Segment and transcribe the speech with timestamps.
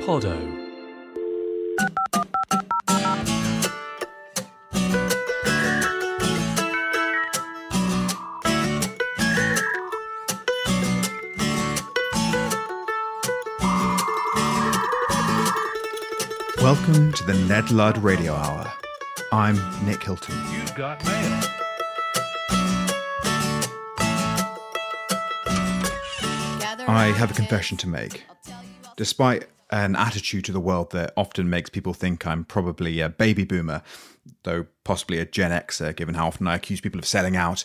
[0.00, 0.58] Podot.
[16.62, 18.72] Welcome to the Ned Ludd Radio Hour.
[19.32, 19.56] I'm
[19.86, 20.34] Nick Hilton.
[20.52, 21.40] You've got mail.
[26.88, 28.24] I have a confession to make.
[28.96, 33.44] Despite an attitude to the world that often makes people think I'm probably a baby
[33.44, 33.82] boomer,
[34.44, 37.64] though possibly a Gen Xer, given how often I accuse people of selling out,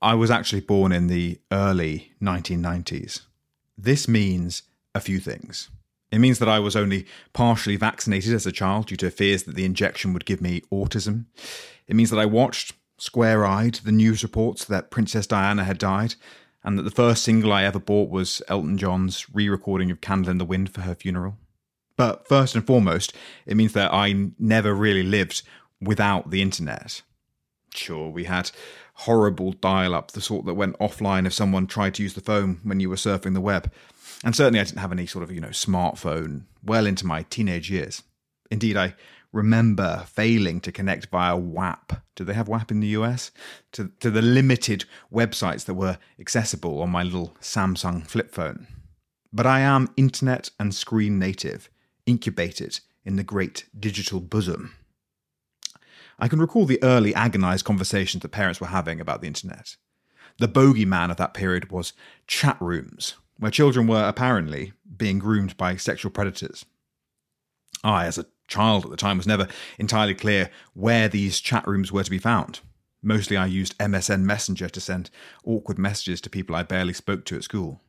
[0.00, 3.22] I was actually born in the early 1990s.
[3.78, 4.62] This means
[4.94, 5.70] a few things.
[6.10, 9.54] It means that I was only partially vaccinated as a child due to fears that
[9.54, 11.26] the injection would give me autism.
[11.86, 16.16] It means that I watched, square eyed, the news reports that Princess Diana had died,
[16.64, 20.30] and that the first single I ever bought was Elton John's re recording of Candle
[20.30, 21.36] in the Wind for her funeral.
[21.96, 23.14] But first and foremost,
[23.46, 25.42] it means that I never really lived
[25.80, 27.02] without the internet.
[27.74, 28.50] Sure, we had
[28.94, 32.60] horrible dial up, the sort that went offline if someone tried to use the phone
[32.62, 33.70] when you were surfing the web.
[34.24, 37.70] And certainly I didn't have any sort of, you know, smartphone well into my teenage
[37.70, 38.02] years.
[38.50, 38.94] Indeed, I
[39.32, 42.02] remember failing to connect via WAP.
[42.14, 43.30] Do they have WAP in the US?
[43.72, 48.66] To, to the limited websites that were accessible on my little Samsung flip phone.
[49.32, 51.70] But I am internet and screen native,
[52.04, 54.74] incubated in the great digital bosom.
[56.18, 59.76] I can recall the early agonized conversations that parents were having about the internet.
[60.38, 61.94] The bogeyman of that period was
[62.26, 66.64] chat rooms, where children were apparently being groomed by sexual predators.
[67.82, 71.90] I, as a child at the time, was never entirely clear where these chat rooms
[71.90, 72.60] were to be found.
[73.02, 75.10] Mostly I used MSN Messenger to send
[75.44, 77.80] awkward messages to people I barely spoke to at school.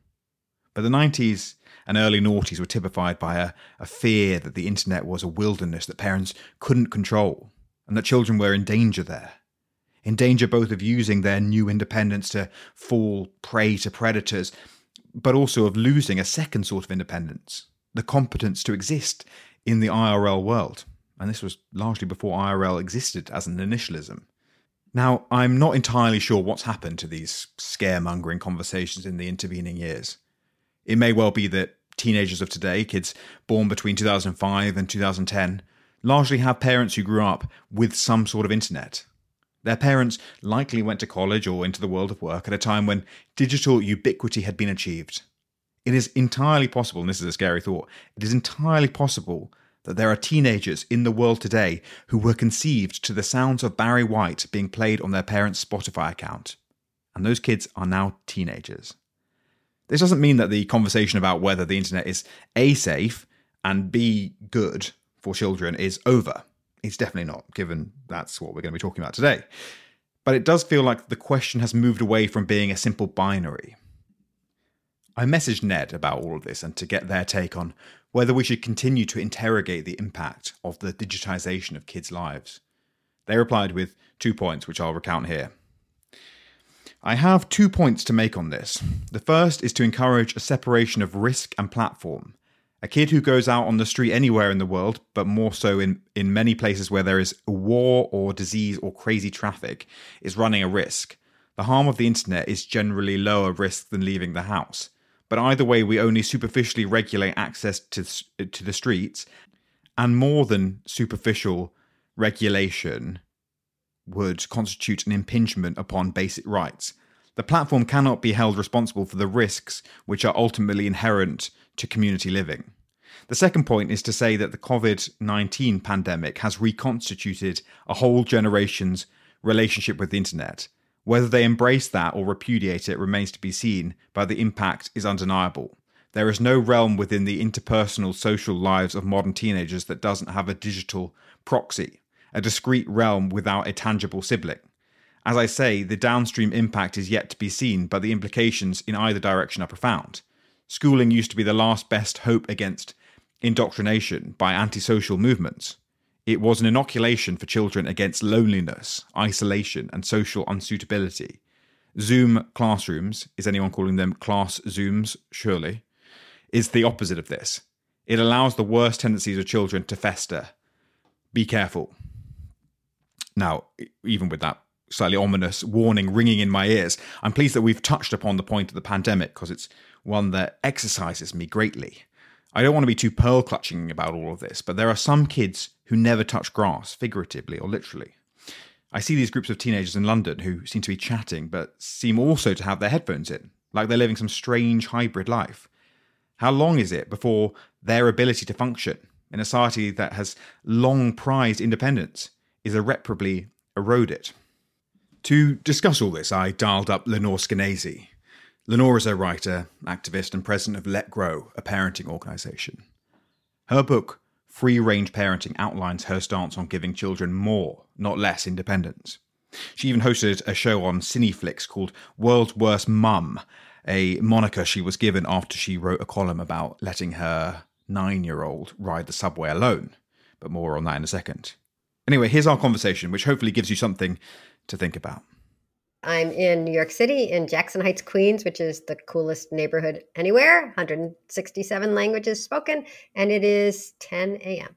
[0.74, 1.54] But the 90s
[1.86, 5.86] and early noughties were typified by a, a fear that the internet was a wilderness
[5.86, 7.52] that parents couldn't control,
[7.86, 9.34] and that children were in danger there.
[10.02, 14.52] In danger both of using their new independence to fall prey to predators
[15.14, 19.24] but also of losing a second sort of independence, the competence to exist
[19.66, 20.84] in the IRL world.
[21.18, 24.22] And this was largely before IRL existed as an initialism.
[24.92, 30.18] Now, I'm not entirely sure what's happened to these scaremongering conversations in the intervening years.
[30.84, 33.14] It may well be that teenagers of today, kids
[33.46, 35.62] born between 2005 and 2010,
[36.02, 39.04] largely have parents who grew up with some sort of internet,
[39.64, 42.86] their parents likely went to college or into the world of work at a time
[42.86, 43.04] when
[43.34, 45.22] digital ubiquity had been achieved.
[45.84, 49.52] It is entirely possible, and this is a scary thought, it is entirely possible
[49.84, 53.76] that there are teenagers in the world today who were conceived to the sounds of
[53.76, 56.56] Barry White being played on their parents' Spotify account.
[57.14, 58.94] And those kids are now teenagers.
[59.88, 62.24] This doesn't mean that the conversation about whether the internet is
[62.56, 63.26] A, safe,
[63.62, 64.90] and B, good
[65.20, 66.42] for children is over.
[66.82, 69.42] It's definitely not, given that's what we're going to be talking about today.
[70.24, 73.76] But it does feel like the question has moved away from being a simple binary.
[75.16, 77.72] I messaged Ned about all of this and to get their take on
[78.10, 82.60] whether we should continue to interrogate the impact of the digitization of kids' lives.
[83.26, 85.52] They replied with two points, which I'll recount here.
[87.02, 88.82] I have two points to make on this.
[89.12, 92.34] The first is to encourage a separation of risk and platform,
[92.82, 95.78] a kid who goes out on the street anywhere in the world, but more so
[95.80, 99.86] in, in many places where there is war or disease or crazy traffic,
[100.22, 101.16] is running a risk.
[101.56, 104.90] The harm of the internet is generally lower risk than leaving the house.
[105.34, 108.04] But either way, we only superficially regulate access to,
[108.46, 109.26] to the streets,
[109.98, 111.74] and more than superficial
[112.16, 113.18] regulation
[114.06, 116.94] would constitute an impingement upon basic rights.
[117.34, 122.30] The platform cannot be held responsible for the risks which are ultimately inherent to community
[122.30, 122.70] living.
[123.26, 128.22] The second point is to say that the COVID 19 pandemic has reconstituted a whole
[128.22, 129.06] generation's
[129.42, 130.68] relationship with the internet.
[131.04, 135.06] Whether they embrace that or repudiate it remains to be seen, but the impact is
[135.06, 135.76] undeniable.
[136.12, 140.48] There is no realm within the interpersonal social lives of modern teenagers that doesn't have
[140.48, 141.14] a digital
[141.44, 142.00] proxy,
[142.32, 144.60] a discrete realm without a tangible sibling.
[145.26, 148.94] As I say, the downstream impact is yet to be seen, but the implications in
[148.94, 150.22] either direction are profound.
[150.68, 152.94] Schooling used to be the last best hope against
[153.40, 155.76] indoctrination by antisocial movements.
[156.26, 161.38] It was an inoculation for children against loneliness, isolation, and social unsuitability.
[162.00, 165.16] Zoom classrooms, is anyone calling them class Zooms?
[165.30, 165.84] Surely,
[166.52, 167.60] is the opposite of this.
[168.06, 170.48] It allows the worst tendencies of children to fester.
[171.32, 171.94] Be careful.
[173.36, 173.64] Now,
[174.04, 174.60] even with that
[174.90, 178.70] slightly ominous warning ringing in my ears, I'm pleased that we've touched upon the point
[178.70, 179.68] of the pandemic because it's
[180.04, 182.04] one that exercises me greatly.
[182.54, 184.96] I don't want to be too pearl clutching about all of this, but there are
[184.96, 188.14] some kids who never touch grass, figuratively or literally.
[188.92, 192.16] I see these groups of teenagers in London who seem to be chatting, but seem
[192.18, 195.68] also to have their headphones in, like they're living some strange hybrid life.
[196.36, 197.52] How long is it before
[197.82, 198.98] their ability to function
[199.32, 202.30] in a society that has long prized independence
[202.62, 204.30] is irreparably eroded?
[205.24, 208.08] To discuss all this, I dialed up Lenore Skenazy.
[208.66, 212.82] Lenore is a writer, activist, and president of Let Grow, a parenting organisation.
[213.66, 219.18] Her book, Free Range Parenting, outlines her stance on giving children more, not less, independence.
[219.74, 223.38] She even hosted a show on Cineflix called World's Worst Mum,
[223.86, 228.44] a moniker she was given after she wrote a column about letting her nine year
[228.44, 229.90] old ride the subway alone.
[230.40, 231.52] But more on that in a second.
[232.08, 234.18] Anyway, here's our conversation, which hopefully gives you something
[234.68, 235.22] to think about.
[236.06, 240.66] I'm in New York City, in Jackson Heights, Queens, which is the coolest neighborhood anywhere,
[240.76, 242.84] 167 languages spoken,
[243.14, 244.76] and it is 10 a.m.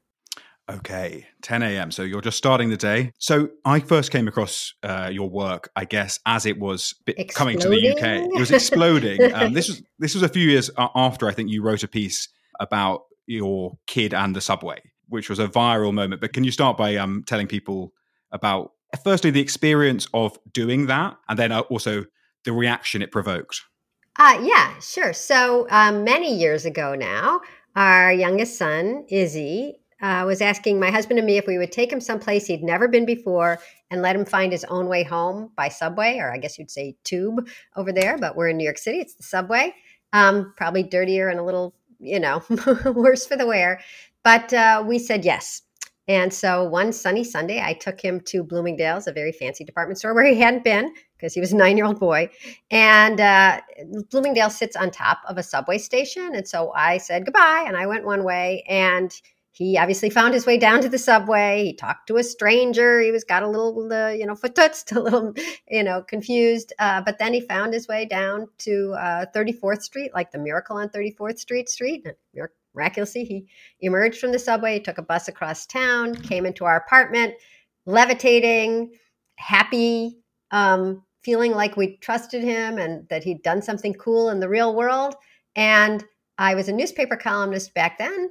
[0.70, 1.90] Okay, 10 a.m.
[1.90, 3.12] So you're just starting the day.
[3.18, 6.94] So I first came across uh, your work, I guess, as it was
[7.30, 8.30] coming to the UK.
[8.34, 9.32] It was exploding.
[9.34, 12.28] um, this was this was a few years after I think you wrote a piece
[12.60, 16.20] about your kid and the subway, which was a viral moment.
[16.20, 17.94] But can you start by um, telling people
[18.30, 18.72] about
[19.04, 22.04] firstly the experience of doing that, and then uh, also
[22.44, 23.62] the reaction it provoked?
[24.16, 25.12] Uh, yeah, sure.
[25.12, 27.40] So um, many years ago now,
[27.76, 31.92] our youngest son, Izzy, uh, was asking my husband and me if we would take
[31.92, 33.58] him someplace he'd never been before
[33.90, 36.96] and let him find his own way home by subway, or I guess you'd say
[37.04, 38.98] tube over there, but we're in New York City.
[38.98, 39.74] It's the subway.
[40.12, 42.42] Um, probably dirtier and a little, you know,
[42.94, 43.80] worse for the wear.
[44.24, 45.62] But uh, we said yes.
[46.08, 50.14] And so one sunny Sunday, I took him to Bloomingdale's, a very fancy department store
[50.16, 52.30] where he hadn't been because he was a nine year old boy.
[52.70, 53.60] And uh,
[54.10, 56.34] Bloomingdale sits on top of a subway station.
[56.34, 58.64] And so I said goodbye and I went one way.
[58.68, 59.12] And
[59.58, 61.64] he obviously found his way down to the subway.
[61.64, 63.00] He talked to a stranger.
[63.00, 65.34] He was got a little, uh, you know, footutzed, a little,
[65.68, 66.72] you know, confused.
[66.78, 70.76] Uh, but then he found his way down to uh, 34th Street, like the Miracle
[70.76, 72.06] on 34th Street Street.
[72.74, 73.46] Miraculously, he
[73.80, 77.34] emerged from the subway, took a bus across town, came into our apartment,
[77.86, 78.92] levitating,
[79.36, 80.18] happy,
[80.50, 84.74] um, feeling like we trusted him and that he'd done something cool in the real
[84.74, 85.14] world.
[85.56, 86.04] And
[86.38, 88.30] I was a newspaper columnist back then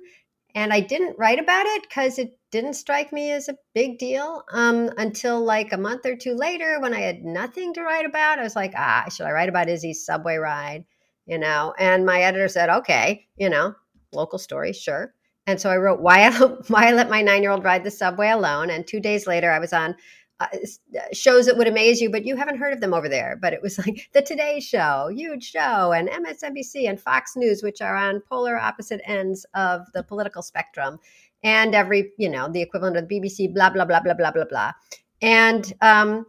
[0.58, 4.44] and I didn't write about it because it didn't strike me as a big deal
[4.52, 8.40] um, until like a month or two later when I had nothing to write about.
[8.40, 10.86] I was like, ah, should I write about Izzy's subway ride?
[11.28, 13.76] You know, and my editor said, okay, you know,
[14.12, 15.14] local story, sure.
[15.46, 16.32] And so I wrote why I,
[16.68, 18.70] why I let my nine year old ride the subway alone.
[18.70, 19.96] And two days later, I was on
[20.40, 23.40] uh, uh, shows that would amaze you, but you haven't heard of them over there.
[23.42, 27.82] But it was like the Today Show, huge show, and MSNBC and Fox News, which
[27.82, 31.00] are on polar opposite ends of the political spectrum,
[31.44, 34.46] and every you know the equivalent of the BBC, blah blah blah blah blah blah
[34.46, 34.72] blah.
[35.22, 36.28] And um,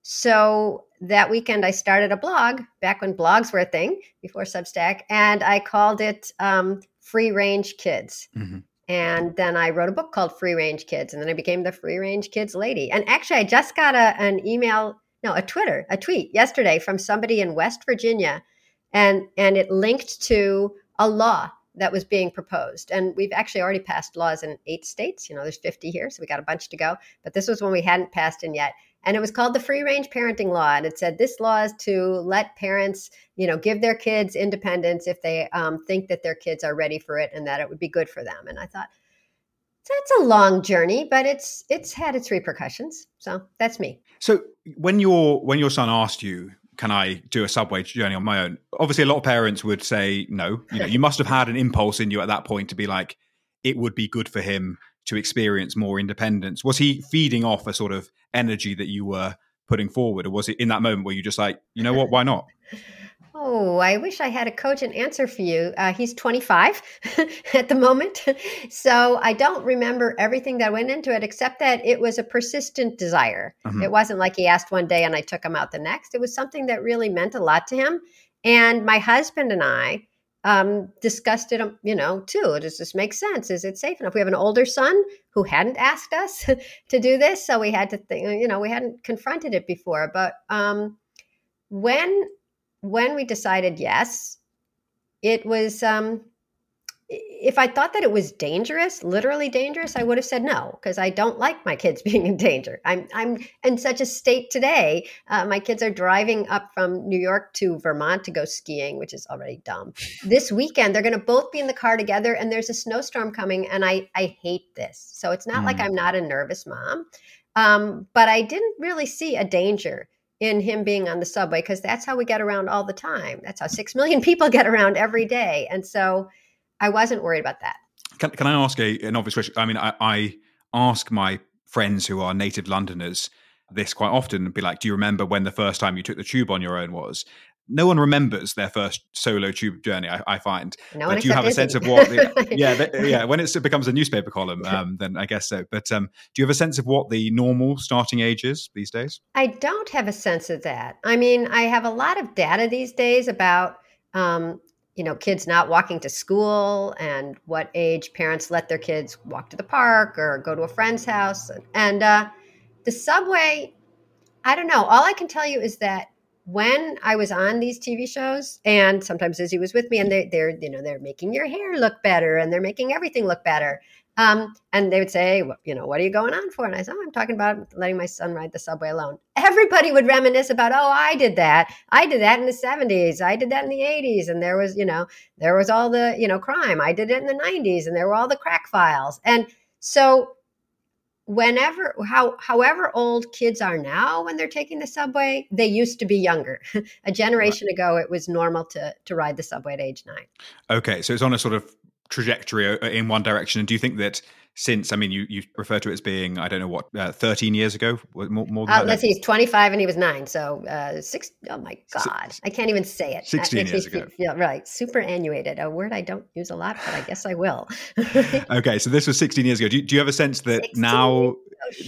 [0.00, 5.02] so that weekend, I started a blog back when blogs were a thing before Substack,
[5.10, 8.28] and I called it um, Free Range Kids.
[8.36, 8.58] Mm-hmm.
[8.88, 11.72] And then I wrote a book called Free Range Kids, and then I became the
[11.72, 12.90] Free Range Kids lady.
[12.90, 16.98] And actually, I just got a, an email, no, a Twitter, a tweet yesterday from
[16.98, 18.42] somebody in West Virginia,
[18.92, 22.90] and and it linked to a law that was being proposed.
[22.90, 25.30] And we've actually already passed laws in eight states.
[25.30, 26.96] You know, there's 50 here, so we got a bunch to go.
[27.24, 28.74] But this was one we hadn't passed in yet
[29.04, 31.72] and it was called the free range parenting law and it said this law is
[31.78, 36.34] to let parents you know give their kids independence if they um, think that their
[36.34, 38.46] kids are ready for it and that it would be good for them.
[38.46, 38.88] And i thought
[39.88, 43.06] that's a long journey but it's it's had its repercussions.
[43.18, 44.00] So that's me.
[44.20, 44.42] So
[44.76, 48.42] when your when your son asked you can i do a subway journey on my
[48.42, 48.58] own?
[48.78, 50.62] Obviously a lot of parents would say no.
[50.72, 52.86] You know you must have had an impulse in you at that point to be
[52.86, 53.16] like
[53.64, 57.72] it would be good for him to experience more independence was he feeding off a
[57.72, 59.36] sort of energy that you were
[59.68, 62.10] putting forward or was it in that moment where you just like you know what
[62.10, 62.46] why not
[63.44, 65.74] Oh, I wish I had a cogent answer for you.
[65.76, 66.80] Uh, he's 25
[67.54, 68.24] at the moment.
[68.70, 72.98] So I don't remember everything that went into it, except that it was a persistent
[72.98, 73.56] desire.
[73.66, 73.82] Mm-hmm.
[73.82, 76.14] It wasn't like he asked one day and I took him out the next.
[76.14, 78.00] It was something that really meant a lot to him.
[78.44, 80.06] And my husband and I
[80.44, 82.58] um, discussed it, um, you know, too.
[82.60, 83.50] Does this make sense?
[83.50, 84.14] Is it safe enough?
[84.14, 86.44] We have an older son who hadn't asked us
[86.88, 90.10] to do this, so we had to think, you know, we hadn't confronted it before.
[90.12, 90.98] But um,
[91.70, 92.28] when
[92.80, 94.38] when we decided yes,
[95.22, 96.20] it was um,
[97.08, 100.96] if I thought that it was dangerous, literally dangerous, I would have said no because
[100.96, 102.80] I don't like my kids being in danger.
[102.84, 105.08] I'm I'm in such a state today.
[105.28, 109.12] Uh, my kids are driving up from New York to Vermont to go skiing, which
[109.12, 109.92] is already dumb.
[110.24, 113.32] This weekend, they're going to both be in the car together, and there's a snowstorm
[113.32, 115.10] coming, and I I hate this.
[115.14, 115.66] So it's not mm.
[115.66, 117.06] like I'm not a nervous mom,
[117.56, 120.08] um, but I didn't really see a danger
[120.40, 123.40] in him being on the subway because that's how we get around all the time.
[123.44, 126.28] That's how six million people get around every day, and so
[126.82, 127.76] I wasn't worried about that.
[128.18, 129.54] Can, can I ask a, an obvious question?
[129.56, 130.34] I mean, I, I
[130.74, 133.30] ask my friends who are native Londoners
[133.70, 136.16] this quite often and be like, do you remember when the first time you took
[136.18, 137.24] the tube on your own was?
[137.68, 140.08] No one remembers their first solo tube journey.
[140.08, 140.76] I, I find.
[140.94, 142.08] No but do you have a sense of what?
[142.08, 143.24] The, yeah, the, yeah.
[143.24, 145.64] When it becomes a newspaper column, um, then I guess so.
[145.70, 148.90] But um, do you have a sense of what the normal starting age is these
[148.90, 149.20] days?
[149.36, 150.96] I don't have a sense of that.
[151.04, 153.76] I mean, I have a lot of data these days about
[154.12, 154.60] um,
[154.96, 159.48] you know kids not walking to school and what age parents let their kids walk
[159.50, 161.50] to the park or go to a friend's house.
[161.74, 162.28] And uh,
[162.84, 163.72] the subway
[164.44, 164.84] i don't know.
[164.84, 166.08] All i can tell you is that
[166.44, 170.28] when i was on these tv shows and sometimes izzy was with me and they,
[170.32, 173.80] they're you know they're making your hair look better and they're making everything look better
[174.18, 176.66] um, and they would say, you know, what are you going on for?
[176.66, 179.18] And I said, oh, I'm talking about letting my son ride the subway alone.
[179.36, 181.72] Everybody would reminisce about, oh, I did that.
[181.90, 183.22] I did that in the 70s.
[183.22, 184.28] I did that in the 80s.
[184.28, 185.06] And there was, you know,
[185.38, 186.80] there was all the, you know, crime.
[186.80, 189.18] I did it in the 90s and there were all the crack vials.
[189.24, 189.46] And
[189.80, 190.36] so
[191.26, 196.04] whenever how however old kids are now when they're taking the subway they used to
[196.04, 196.60] be younger
[197.04, 197.74] a generation right.
[197.74, 200.16] ago it was normal to to ride the subway at age 9
[200.70, 201.72] okay so it's on a sort of
[202.12, 203.58] trajectory uh, in one direction.
[203.58, 204.22] And do you think that
[204.54, 207.10] since, I mean, you, you refer to it as being, I don't know what, uh,
[207.10, 210.26] 13 years ago, more, more than uh, Let's see, he's 25 and he was nine.
[210.26, 213.26] So uh, six, oh my God, I can't even say it.
[213.26, 214.06] 16 years ago.
[214.18, 214.68] Yeah, right.
[214.68, 217.66] Superannuated, a word I don't use a lot, but I guess I will.
[218.50, 219.68] okay, so this was 16 years ago.
[219.68, 221.38] Do you, do you have a sense that now, oh,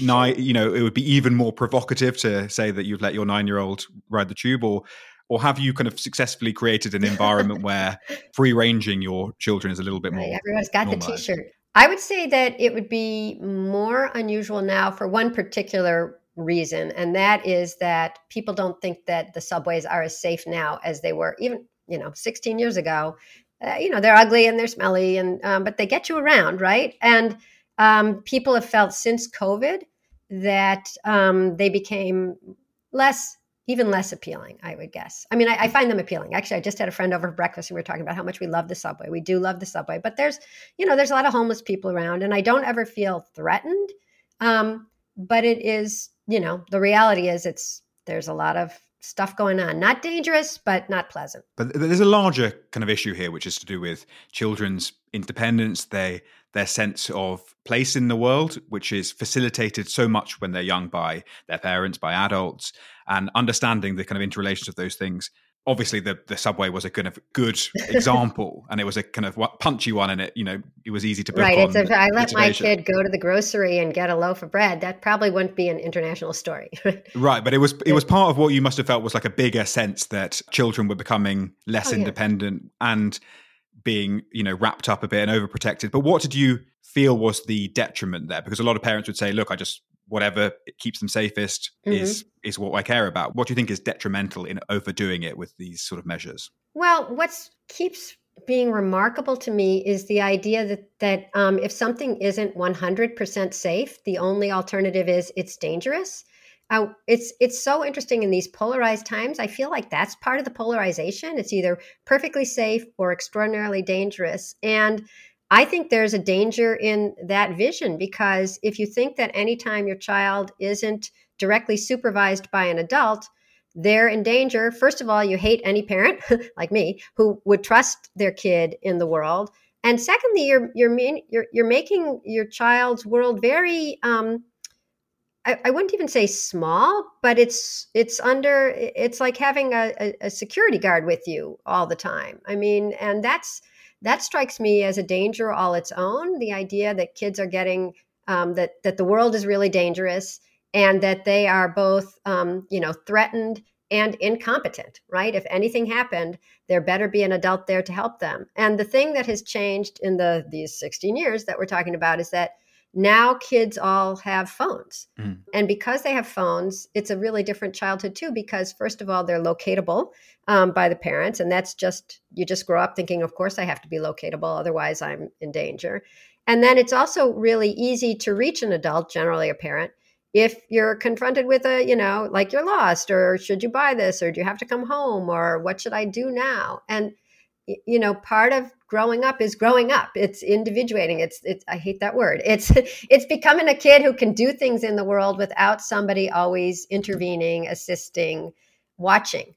[0.00, 3.26] nine, you know, it would be even more provocative to say that you've let your
[3.26, 4.84] nine year old ride the tube or
[5.28, 7.98] or have you kind of successfully created an environment where
[8.32, 10.24] free ranging your children is a little bit more?
[10.24, 11.12] Right, everyone's got normalized?
[11.12, 11.46] the T-shirt.
[11.74, 17.14] I would say that it would be more unusual now for one particular reason, and
[17.16, 21.12] that is that people don't think that the subways are as safe now as they
[21.12, 23.16] were even you know 16 years ago.
[23.64, 26.60] Uh, you know they're ugly and they're smelly, and um, but they get you around,
[26.60, 26.94] right?
[27.02, 27.36] And
[27.78, 29.82] um, people have felt since COVID
[30.30, 32.36] that um, they became
[32.92, 33.36] less
[33.66, 35.26] even less appealing, I would guess.
[35.30, 36.34] I mean, I, I, find them appealing.
[36.34, 38.22] Actually, I just had a friend over for breakfast and we were talking about how
[38.22, 39.08] much we love the subway.
[39.08, 40.38] We do love the subway, but there's,
[40.76, 43.90] you know, there's a lot of homeless people around, and I don't ever feel threatened.
[44.40, 49.36] Um, but it is, you know, the reality is it's there's a lot of stuff
[49.36, 49.78] going on.
[49.78, 51.44] Not dangerous, but not pleasant.
[51.56, 55.84] But there's a larger kind of issue here, which is to do with children's independence,
[55.86, 56.22] they
[56.54, 60.88] their sense of place in the world, which is facilitated so much when they're young
[60.88, 62.72] by their parents, by adults,
[63.08, 65.30] and understanding the kind of interrelations of those things.
[65.66, 67.58] Obviously, the, the subway was a kind of good
[67.88, 71.06] example, and it was a kind of punchy one, and it you know it was
[71.06, 71.58] easy to book right.
[71.58, 74.50] It's if I let my kid go to the grocery and get a loaf of
[74.50, 76.70] bread, that probably wouldn't be an international story.
[77.14, 79.24] right, but it was it was part of what you must have felt was like
[79.24, 82.92] a bigger sense that children were becoming less oh, independent yeah.
[82.92, 83.18] and
[83.84, 87.44] being you know wrapped up a bit and overprotected but what did you feel was
[87.44, 90.98] the detriment there because a lot of parents would say look i just whatever keeps
[90.98, 91.96] them safest mm-hmm.
[92.02, 95.36] is is what i care about what do you think is detrimental in overdoing it
[95.36, 97.30] with these sort of measures well what
[97.68, 103.54] keeps being remarkable to me is the idea that that um, if something isn't 100%
[103.54, 106.24] safe the only alternative is it's dangerous
[106.70, 109.38] uh, it's it's so interesting in these polarized times.
[109.38, 111.38] I feel like that's part of the polarization.
[111.38, 115.06] It's either perfectly safe or extraordinarily dangerous, and
[115.50, 119.96] I think there's a danger in that vision because if you think that anytime your
[119.96, 123.28] child isn't directly supervised by an adult,
[123.74, 124.70] they're in danger.
[124.70, 126.20] First of all, you hate any parent
[126.56, 129.50] like me who would trust their kid in the world,
[129.82, 130.98] and secondly, you're you're
[131.28, 134.44] you're, you're making your child's world very um,
[135.44, 140.30] I, I, wouldn't even say small, but it's it's under it's like having a, a,
[140.30, 142.40] security guard with you all the time.
[142.46, 143.60] I mean, and that's
[144.02, 146.38] that strikes me as a danger all its own.
[146.38, 147.92] The idea that kids are getting
[148.26, 150.40] um, that that the world is really dangerous
[150.72, 155.00] and that they are both um, you know threatened and incompetent.
[155.10, 155.34] Right?
[155.34, 158.46] If anything happened, there better be an adult there to help them.
[158.56, 162.20] And the thing that has changed in the these 16 years that we're talking about
[162.20, 162.52] is that
[162.94, 165.08] now kids all have phones.
[165.18, 165.38] Mm.
[165.52, 169.24] And because they have phones, it's a really different childhood too, because first of all,
[169.24, 170.08] they're locatable
[170.48, 171.40] um, by the parents.
[171.40, 174.58] And that's just, you just grow up thinking, of course, I have to be locatable,
[174.58, 176.02] otherwise, I'm in danger.
[176.46, 179.92] And then it's also really easy to reach an adult, generally a parent,
[180.32, 184.22] if you're confronted with a, you know, like you're lost, or should you buy this,
[184.22, 186.80] or do you have to come home, or what should I do now?
[186.88, 187.12] And,
[187.66, 190.10] you know, part of growing up is growing up.
[190.14, 191.20] It's individuating.
[191.20, 192.42] It's it's i hate that word.
[192.44, 192.70] It's
[193.10, 197.66] it's becoming a kid who can do things in the world without somebody always intervening
[197.68, 198.52] assisting
[198.98, 199.54] watching.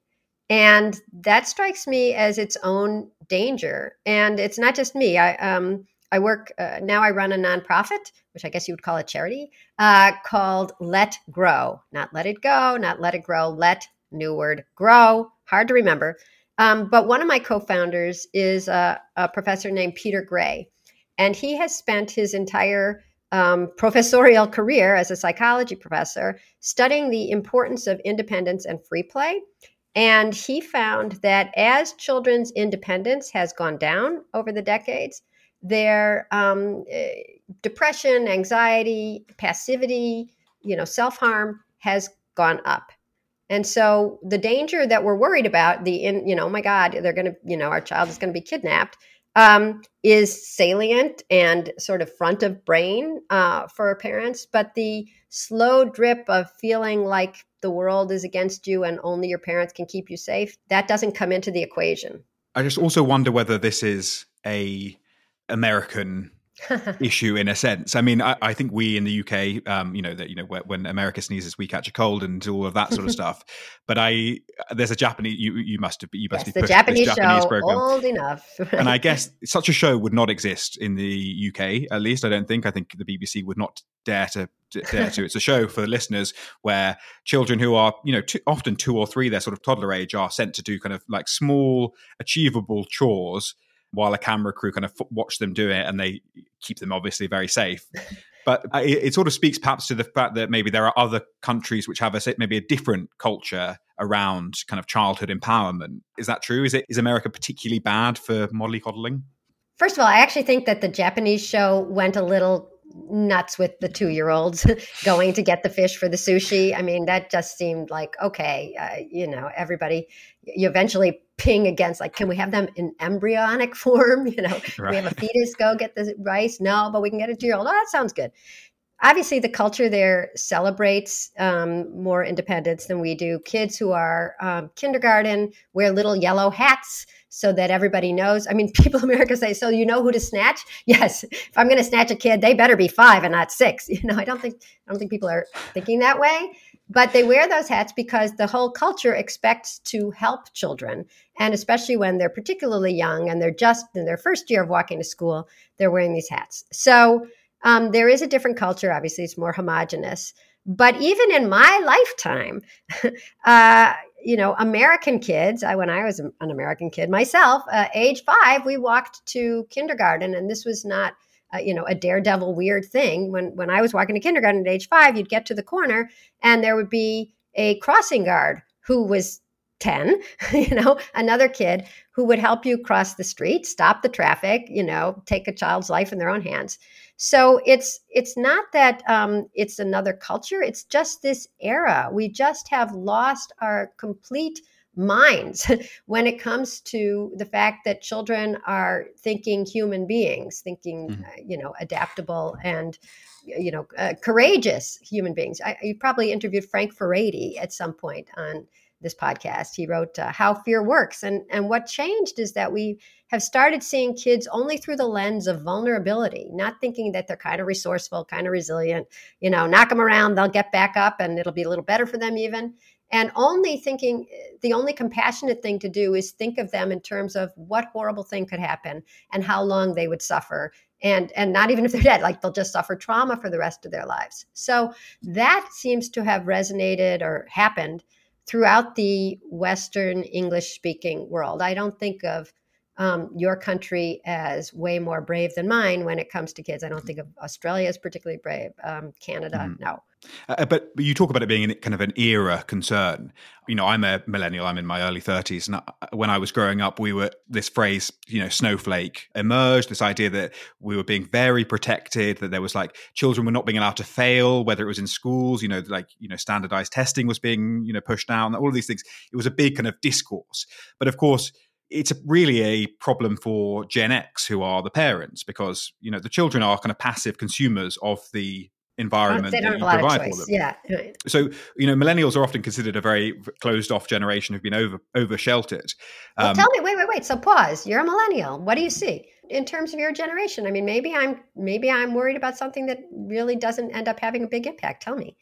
[0.50, 3.98] And that strikes me as its own danger.
[4.06, 5.18] And it's not just me.
[5.18, 8.82] I um i work uh, now i run a nonprofit which i guess you would
[8.82, 11.82] call a charity uh, called let grow.
[11.92, 13.50] Not let it go not let it grow.
[13.50, 15.30] Let new word grow.
[15.46, 16.18] Hard to remember
[16.58, 20.70] um, but one of my co founders is a, a, professor named Peter Gray,
[21.18, 27.30] and he has spent his entire um, professorial career as a psychology professor studying the
[27.30, 29.42] importance of independence and free play.
[29.96, 35.24] And he found that as children's independence has gone down over the decades,
[35.62, 37.16] their um, eh,
[37.62, 40.30] depression, anxiety, passivity,
[40.62, 42.92] you know, self harm has gone up.
[43.50, 46.98] And so the danger that we're worried about, the in, you know, oh my God,
[47.02, 48.98] they're going to, you know, our child is going to be kidnapped,
[49.36, 54.46] um, is salient and sort of front of brain uh, for parents.
[54.46, 59.40] But the slow drip of feeling like the world is against you and only your
[59.40, 62.24] parents can keep you safe, that doesn't come into the equation.
[62.56, 64.98] I just also wonder whether this is a
[65.50, 66.32] American
[67.00, 67.96] issue in a sense.
[67.96, 70.46] I mean, I, I think we in the UK, um, you know, that you know
[70.46, 73.44] when America sneezes, we catch a cold and all of that sort of stuff.
[73.88, 74.40] But I,
[74.72, 75.38] there's a Japanese.
[75.38, 77.78] You you must have you must yes, be the Japanese, Japanese show program.
[77.78, 78.60] old enough.
[78.72, 81.92] and I guess such a show would not exist in the UK.
[81.92, 82.66] At least I don't think.
[82.66, 85.26] I think the BBC would not dare to dare to.
[85.26, 88.98] It's a show for the listeners where children who are, you know, two, often two
[88.98, 91.94] or three, they're sort of toddler age, are sent to do kind of like small,
[92.20, 93.56] achievable chores
[93.98, 96.22] while a camera crew kind of watch them do it and they
[96.62, 97.84] keep them obviously very safe.
[98.46, 101.22] But it, it, sort of speaks perhaps to the fact that maybe there are other
[101.42, 106.02] countries which have a maybe a different culture around kind of childhood empowerment.
[106.18, 106.64] Is that true?
[106.64, 109.24] Is it is America particularly bad for mollycoddling?
[109.78, 112.70] First of all, I actually think that the Japanese show went a little
[113.10, 114.66] nuts with the two year olds
[115.04, 116.78] going to get the fish for the sushi.
[116.78, 120.08] I mean, that just seemed like, okay, uh, you know, everybody,
[120.44, 124.28] you eventually ping against, like, can we have them in embryonic form?
[124.28, 124.92] You know, right.
[124.92, 126.60] we have a fetus go get the rice?
[126.60, 127.68] No, but we can get a two year old.
[127.68, 128.32] Oh, that sounds good.
[129.04, 133.40] Obviously, the culture there celebrates um, more independence than we do.
[133.46, 138.48] Kids who are um, kindergarten wear little yellow hats so that everybody knows.
[138.48, 141.24] I mean, people in America say, "So you know who to snatch?" Yes.
[141.26, 143.88] If I'm going to snatch a kid, they better be five and not six.
[143.90, 146.54] You know, I don't think I don't think people are thinking that way.
[146.90, 151.06] But they wear those hats because the whole culture expects to help children,
[151.38, 155.00] and especially when they're particularly young and they're just in their first year of walking
[155.00, 156.64] to school, they're wearing these hats.
[156.72, 157.28] So
[157.64, 158.94] um, there is a different culture.
[158.94, 160.34] Obviously, it's more homogenous.
[160.66, 162.62] But even in my lifetime,
[163.46, 168.24] uh, you know, American kids, I, when I was an American kid myself, uh, age
[168.26, 171.14] five, we walked to kindergarten, and this was not,
[171.54, 173.32] uh, you know, a daredevil weird thing.
[173.32, 176.10] When when I was walking to kindergarten at age five, you'd get to the corner,
[176.42, 179.42] and there would be a crossing guard who was
[179.80, 180.20] 10
[180.54, 184.84] you know another kid who would help you cross the street stop the traffic you
[184.84, 186.80] know take a child's life in their own hands
[187.18, 190.62] so it's it's not that um, it's another culture.
[190.62, 192.10] It's just this era.
[192.12, 194.62] We just have lost our complete
[194.98, 195.70] minds
[196.06, 201.24] when it comes to the fact that children are thinking human beings, thinking mm-hmm.
[201.24, 202.98] uh, you know adaptable and
[203.44, 205.62] you know uh, courageous human beings.
[205.64, 208.68] I, you probably interviewed Frank Furedi at some point on
[209.02, 209.76] this podcast.
[209.76, 213.84] He wrote uh, How Fear Works, and and what changed is that we have started
[213.84, 218.26] seeing kids only through the lens of vulnerability, not thinking that they're kind of resourceful,
[218.26, 219.08] kind of resilient.
[219.40, 222.06] You know, knock them around, they'll get back up, and it'll be a little better
[222.06, 222.74] for them even.
[223.12, 224.28] And only thinking
[224.62, 228.24] the only compassionate thing to do is think of them in terms of what horrible
[228.24, 232.02] thing could happen and how long they would suffer and and not even if they're
[232.02, 234.92] dead like they'll just suffer trauma for the rest of their lives so
[235.22, 238.04] that seems to have resonated or happened
[238.48, 241.62] throughout the Western English speaking world.
[241.62, 242.52] I don't think of
[242.98, 246.84] um, your country as way more brave than mine when it comes to kids.
[246.84, 248.72] I don't think of Australia as particularly brave.
[248.84, 249.80] Um, Canada, mm.
[249.80, 250.02] no.
[250.50, 253.32] Uh, but, but you talk about it being kind of an era concern.
[253.68, 254.66] You know, I'm a millennial.
[254.66, 255.82] I'm in my early 30s, and I,
[256.16, 259.90] when I was growing up, we were this phrase, you know, snowflake emerged.
[259.90, 263.66] This idea that we were being very protected, that there was like children were not
[263.66, 265.62] being allowed to fail, whether it was in schools.
[265.62, 268.56] You know, like you know, standardized testing was being you know pushed down.
[268.56, 269.04] All of these things.
[269.32, 270.66] It was a big kind of discourse.
[270.98, 271.52] But of course,
[271.90, 276.30] it's really a problem for Gen X, who are the parents, because you know the
[276.30, 280.38] children are kind of passive consumers of the environment they don't that you provide for
[280.38, 280.46] them.
[280.50, 280.74] Yeah.
[281.28, 285.00] So you know, millennials are often considered a very closed off generation who've been over
[285.16, 285.94] over sheltered.
[286.38, 287.26] Um, well, tell me, wait, wait, wait.
[287.26, 287.86] So pause.
[287.86, 288.60] You're a millennial.
[288.60, 290.66] What do you see in terms of your generation?
[290.68, 294.44] I mean, maybe I'm maybe I'm worried about something that really doesn't end up having
[294.44, 295.04] a big impact.
[295.04, 295.38] Tell me.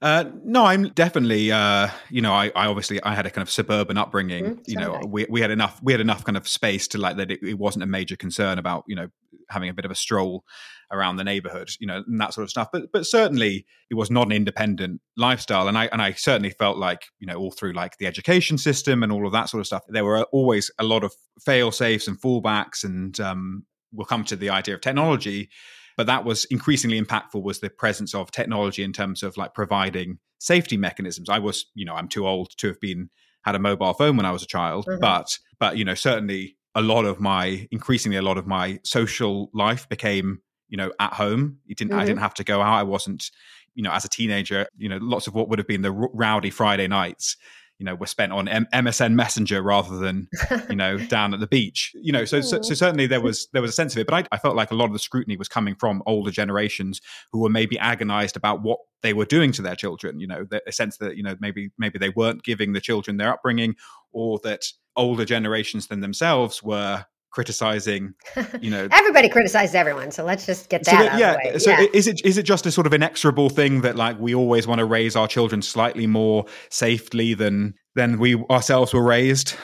[0.00, 1.50] Uh, no, I'm definitely.
[1.50, 4.56] Uh, you know, I, I, obviously I had a kind of suburban upbringing.
[4.56, 7.16] Mm, you know, we, we had enough we had enough kind of space to like
[7.16, 7.32] that.
[7.32, 9.08] It, it, wasn't a major concern about you know
[9.50, 10.44] having a bit of a stroll
[10.92, 12.68] around the neighborhood, you know, and that sort of stuff.
[12.72, 16.78] But but certainly it was not an independent lifestyle, and I and I certainly felt
[16.78, 19.66] like you know all through like the education system and all of that sort of
[19.66, 21.12] stuff, there were always a lot of
[21.44, 25.50] fail safes and fallbacks, and um, we'll come to the idea of technology
[25.98, 30.18] but that was increasingly impactful was the presence of technology in terms of like providing
[30.38, 33.10] safety mechanisms i was you know i'm too old to have been
[33.44, 35.00] had a mobile phone when i was a child mm-hmm.
[35.00, 39.50] but but you know certainly a lot of my increasingly a lot of my social
[39.52, 42.00] life became you know at home it didn't mm-hmm.
[42.00, 43.30] i didn't have to go out i wasn't
[43.74, 46.50] you know as a teenager you know lots of what would have been the rowdy
[46.50, 47.36] friday nights
[47.78, 50.28] you know were spent on M- MSN Messenger rather than
[50.68, 51.92] you know down at the beach.
[51.94, 54.14] You know, so, so, so certainly there was there was a sense of it, but
[54.14, 57.00] I, I, felt like a lot of the scrutiny was coming from older generations
[57.32, 60.18] who were maybe agonized about what they were doing to their children.
[60.20, 63.16] You know, the, a sense that you know maybe maybe they weren't giving the children
[63.16, 63.76] their upbringing,
[64.12, 64.64] or that
[64.96, 68.14] older generations than themselves were criticizing
[68.60, 71.86] you know everybody criticizes everyone so let's just get that, so that yeah so yeah.
[71.92, 74.78] is it is it just a sort of inexorable thing that like we always want
[74.78, 79.54] to raise our children slightly more safely than than we ourselves were raised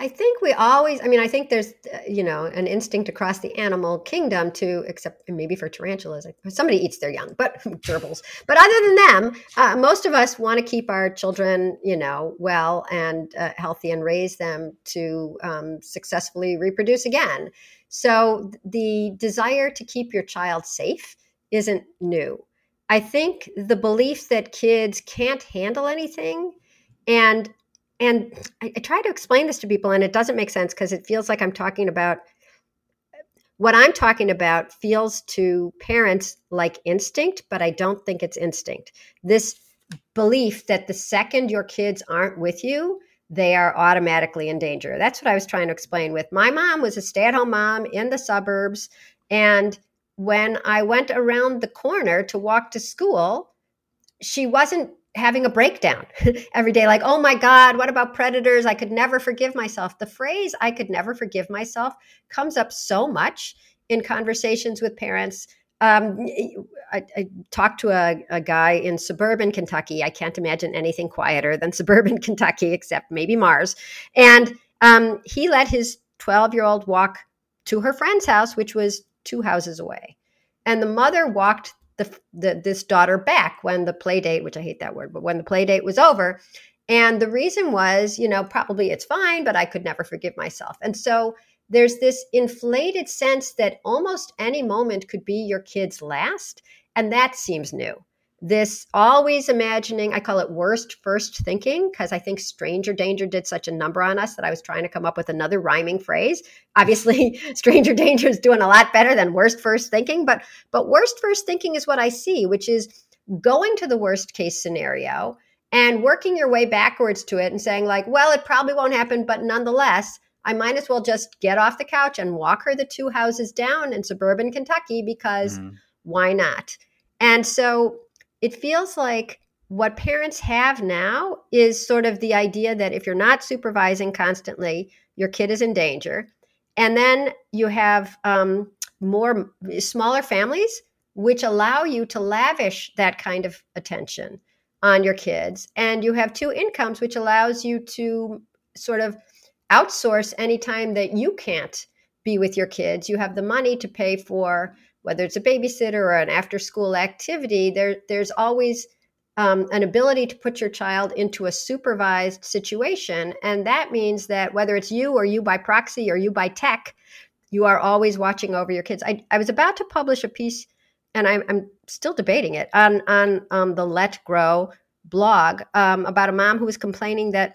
[0.00, 3.40] I think we always, I mean, I think there's, uh, you know, an instinct across
[3.40, 8.22] the animal kingdom to, except maybe for tarantulas, somebody eats their young, but gerbils.
[8.46, 12.36] But other than them, uh, most of us want to keep our children, you know,
[12.38, 17.50] well and uh, healthy and raise them to um, successfully reproduce again.
[17.88, 21.16] So the desire to keep your child safe
[21.50, 22.44] isn't new.
[22.88, 26.52] I think the belief that kids can't handle anything
[27.08, 27.52] and
[28.00, 28.32] and
[28.62, 31.06] I, I try to explain this to people and it doesn't make sense because it
[31.06, 32.18] feels like i'm talking about
[33.56, 38.92] what i'm talking about feels to parents like instinct but i don't think it's instinct.
[39.22, 39.56] This
[40.14, 44.96] belief that the second your kids aren't with you they are automatically in danger.
[44.98, 46.26] That's what i was trying to explain with.
[46.32, 48.88] My mom was a stay-at-home mom in the suburbs
[49.30, 49.78] and
[50.16, 53.52] when i went around the corner to walk to school
[54.20, 56.06] she wasn't having a breakdown
[56.54, 60.06] every day like oh my god what about predators i could never forgive myself the
[60.06, 61.94] phrase i could never forgive myself
[62.28, 63.56] comes up so much
[63.88, 65.46] in conversations with parents
[65.80, 66.26] um,
[66.92, 70.02] I, I, talked to a, a, guy in suburban Kentucky.
[70.02, 73.76] I can't imagine anything quieter than suburban Kentucky, except maybe Mars.
[74.16, 77.20] And um, he let his 12 year old walk
[77.66, 80.16] to her friend's house, which was two houses away.
[80.66, 84.62] And the mother walked the, the this daughter back when the play date, which I
[84.62, 86.40] hate that word, but when the play date was over.
[86.88, 90.78] And the reason was, you know, probably it's fine, but I could never forgive myself.
[90.80, 91.34] And so
[91.68, 96.62] there's this inflated sense that almost any moment could be your kid's last.
[96.96, 97.94] And that seems new
[98.40, 103.46] this always imagining i call it worst first thinking because i think stranger danger did
[103.46, 105.98] such a number on us that i was trying to come up with another rhyming
[105.98, 106.42] phrase
[106.76, 111.18] obviously stranger danger is doing a lot better than worst first thinking but but worst
[111.20, 113.04] first thinking is what i see which is
[113.40, 115.36] going to the worst case scenario
[115.72, 119.26] and working your way backwards to it and saying like well it probably won't happen
[119.26, 122.86] but nonetheless I might as well just get off the couch and walk her the
[122.86, 125.74] two houses down in suburban Kentucky because mm.
[126.04, 126.78] why not?
[127.20, 127.98] And so
[128.40, 133.14] it feels like what parents have now is sort of the idea that if you're
[133.14, 136.28] not supervising constantly, your kid is in danger.
[136.76, 138.70] And then you have um,
[139.00, 140.82] more smaller families,
[141.14, 144.40] which allow you to lavish that kind of attention
[144.82, 145.68] on your kids.
[145.76, 148.40] And you have two incomes, which allows you to
[148.76, 149.16] sort of
[149.70, 151.86] outsource anytime that you can't
[152.24, 153.08] be with your kids.
[153.08, 156.96] You have the money to pay for whether it's a babysitter or an after school
[156.96, 158.86] activity, there there's always
[159.36, 163.32] um, an ability to put your child into a supervised situation.
[163.42, 166.94] And that means that whether it's you or you by proxy or you by tech,
[167.50, 169.02] you are always watching over your kids.
[169.06, 170.66] I, I was about to publish a piece,
[171.14, 174.70] and I'm, I'm still debating it on on um, the Let Grow
[175.04, 177.54] blog um, about a mom who was complaining that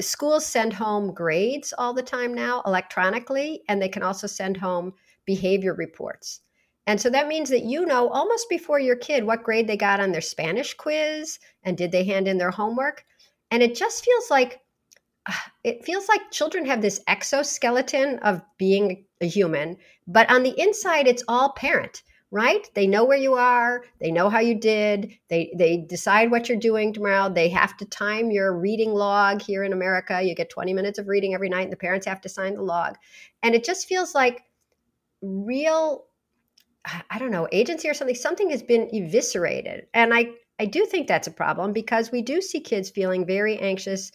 [0.00, 4.92] schools send home grades all the time now electronically, and they can also send home
[5.26, 6.40] behavior reports.
[6.86, 10.00] And so that means that you know almost before your kid what grade they got
[10.00, 13.04] on their Spanish quiz and did they hand in their homework.
[13.50, 14.60] And it just feels like
[15.64, 21.08] it feels like children have this exoskeleton of being a human, but on the inside
[21.08, 25.52] it's all parent right they know where you are they know how you did they
[25.56, 29.72] they decide what you're doing tomorrow they have to time your reading log here in
[29.72, 32.54] america you get 20 minutes of reading every night and the parents have to sign
[32.54, 32.96] the log
[33.44, 34.42] and it just feels like
[35.26, 36.04] real
[37.10, 39.86] i don't know agency or something something has been eviscerated.
[39.94, 43.58] And i i do think that's a problem because we do see kids feeling very
[43.58, 44.12] anxious.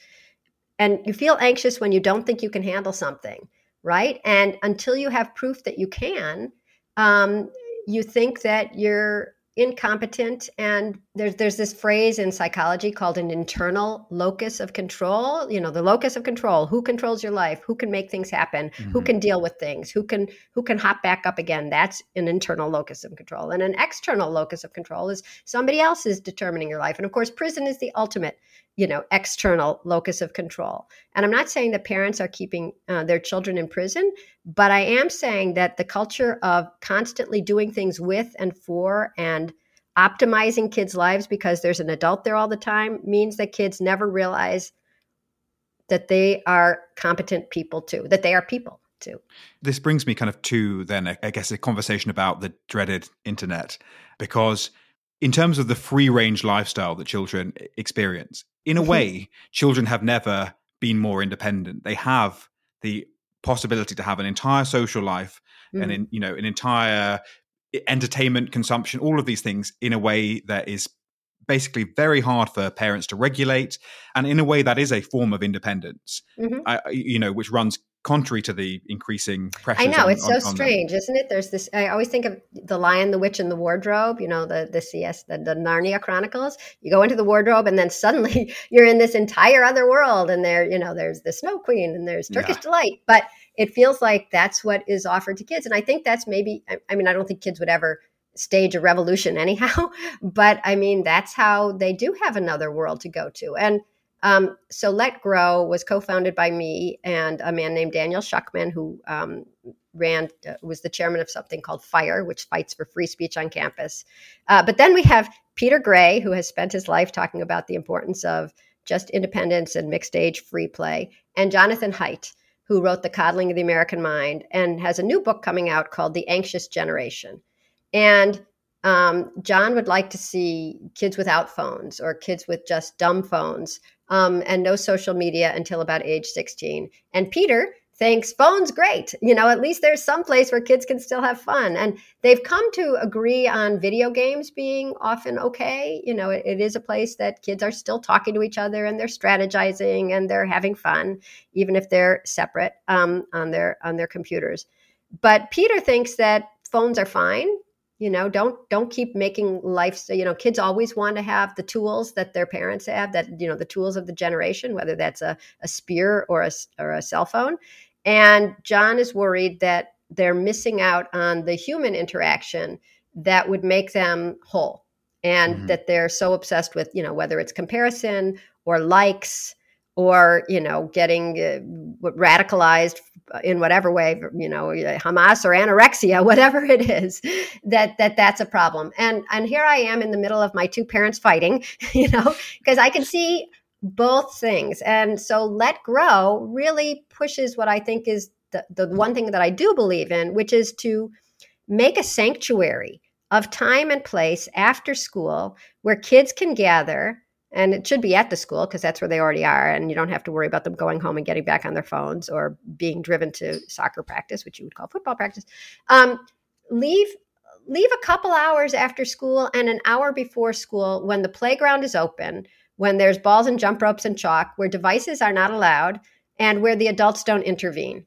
[0.80, 3.48] And you feel anxious when you don't think you can handle something
[3.84, 4.20] right?
[4.26, 6.52] And until you have proof that you can
[6.98, 7.50] um,
[7.88, 14.08] you think that you're incompetent and there's there's this phrase in psychology called an internal
[14.10, 15.52] locus of control.
[15.52, 18.70] You know the locus of control who controls your life who can make things happen
[18.70, 18.92] mm-hmm.
[18.92, 21.70] who can deal with things who can who can hop back up again.
[21.70, 23.52] That's an internal locus of control.
[23.52, 26.98] And an external locus of control is somebody else is determining your life.
[26.98, 28.38] And of course prison is the ultimate
[28.78, 30.88] you know external locus of control.
[31.16, 34.12] And i'm not saying that parents are keeping uh, their children in prison
[34.46, 39.54] but i am saying that the culture of constantly doing things with and for and
[39.98, 44.10] optimizing kids lives because there's an adult there all the time means that kids never
[44.10, 44.72] realize
[45.90, 49.20] that they are competent people too that they are people too.
[49.64, 53.78] This brings me kind of to then i guess a conversation about the dreaded internet
[54.18, 54.70] because
[55.22, 60.04] in terms of the free range lifestyle that children experience, in a way, children have
[60.04, 61.84] never been more independent.
[61.84, 62.50] They have
[62.82, 63.08] the
[63.44, 65.42] possibility to have an entire social life
[65.74, 65.82] mm.
[65.82, 67.20] and in, you know an entire
[67.88, 70.90] entertainment consumption, all of these things in a way that is
[71.48, 73.78] basically very hard for parents to regulate,
[74.16, 76.22] and in a way that is a form of independence.
[76.40, 76.60] Mm-hmm.
[76.66, 79.82] I, you know, which runs contrary to the increasing pressure.
[79.82, 81.28] I know on, it's so on, strange, isn't it?
[81.30, 81.70] There's this.
[81.74, 84.20] I always think of the Lion, the Witch, and the Wardrobe.
[84.20, 86.58] You know, the the CS, the, the Narnia Chronicles.
[86.82, 90.44] You go into the wardrobe, and then suddenly you're in this entire other world, and
[90.44, 92.62] there, you know, there's the Snow Queen, and there's Turkish yeah.
[92.62, 92.92] delight.
[93.06, 93.24] But
[93.58, 96.64] it feels like that's what is offered to kids, and I think that's maybe.
[96.70, 98.00] I, I mean, I don't think kids would ever
[98.34, 99.90] stage a revolution anyhow
[100.22, 103.82] but i mean that's how they do have another world to go to and
[104.24, 109.00] um, so Let Grow was co-founded by me and a man named Daniel Shuchman, who
[109.08, 109.46] um,
[109.94, 113.50] ran uh, was the chairman of something called Fire, which fights for free speech on
[113.50, 114.06] campus.
[114.48, 117.76] Uh, but then we have Peter Gray, who has spent his life talking about the
[117.76, 118.54] importance of
[118.86, 123.56] just independence and mixed age free play, and Jonathan Haidt, who wrote The Coddling of
[123.56, 127.42] the American Mind and has a new book coming out called The Anxious Generation.
[127.94, 128.46] And
[128.84, 133.80] um, Jon would like to see kids without phones or kids with just dumb phones
[134.12, 136.90] um, and no social media until about age 16.
[137.14, 139.16] And Peter thinks phones great.
[139.22, 141.78] You know, at least there's some place where kids can still have fun.
[141.78, 146.02] And they've come to agree on video games being often okay.
[146.04, 148.86] You know, it, it is a place that kids are still talking to each other
[148.86, 151.20] and they're strategizing and they're having fun,
[151.54, 154.66] even if they're separate um, on their on their computers.
[155.22, 157.48] But Peter thinks that phones are fine
[158.02, 161.64] you know don't don't keep making life you know kids always want to have the
[161.64, 165.22] tools that their parents have that you know the tools of the generation whether that's
[165.22, 167.56] a, a spear or a, or a cell phone
[168.04, 172.80] and jon is worried that they're missing out on the human interaction
[173.16, 174.84] that would make them whole
[175.24, 175.66] and mm-hmm.
[175.68, 178.36] that they're so obsessed with you know whether it's comparison
[178.66, 179.56] or likes
[180.02, 181.60] or you know getting uh,
[182.12, 183.00] radicalized
[183.44, 184.68] in whatever way you know
[185.00, 187.22] hamas or anorexia whatever it is
[187.64, 188.92] that that that's a problem.
[188.98, 192.36] And and here i am in the middle of my two parents fighting you know
[192.60, 193.48] because i can see
[193.84, 194.80] both things.
[194.84, 199.42] And so let grow really pushes what i think is the, the one thing that
[199.42, 201.12] i do believe in which is to
[201.68, 207.86] make a sanctuary of time and place after school where kids can gather and it
[207.86, 210.24] should be at the school because that's where they already are and you don't have
[210.24, 213.32] to worry about them going home and getting back on their phones or being driven
[213.32, 215.46] to soccer practice which you would call football practice.
[215.90, 216.20] Um,
[216.70, 217.08] leave
[217.68, 221.96] leave a couple hours after school and an hour before school when the playground is
[221.96, 222.46] open
[222.78, 226.00] when there's balls and jump ropes and chalk where devices are not allowed
[226.40, 228.06] and where the adults don't intervene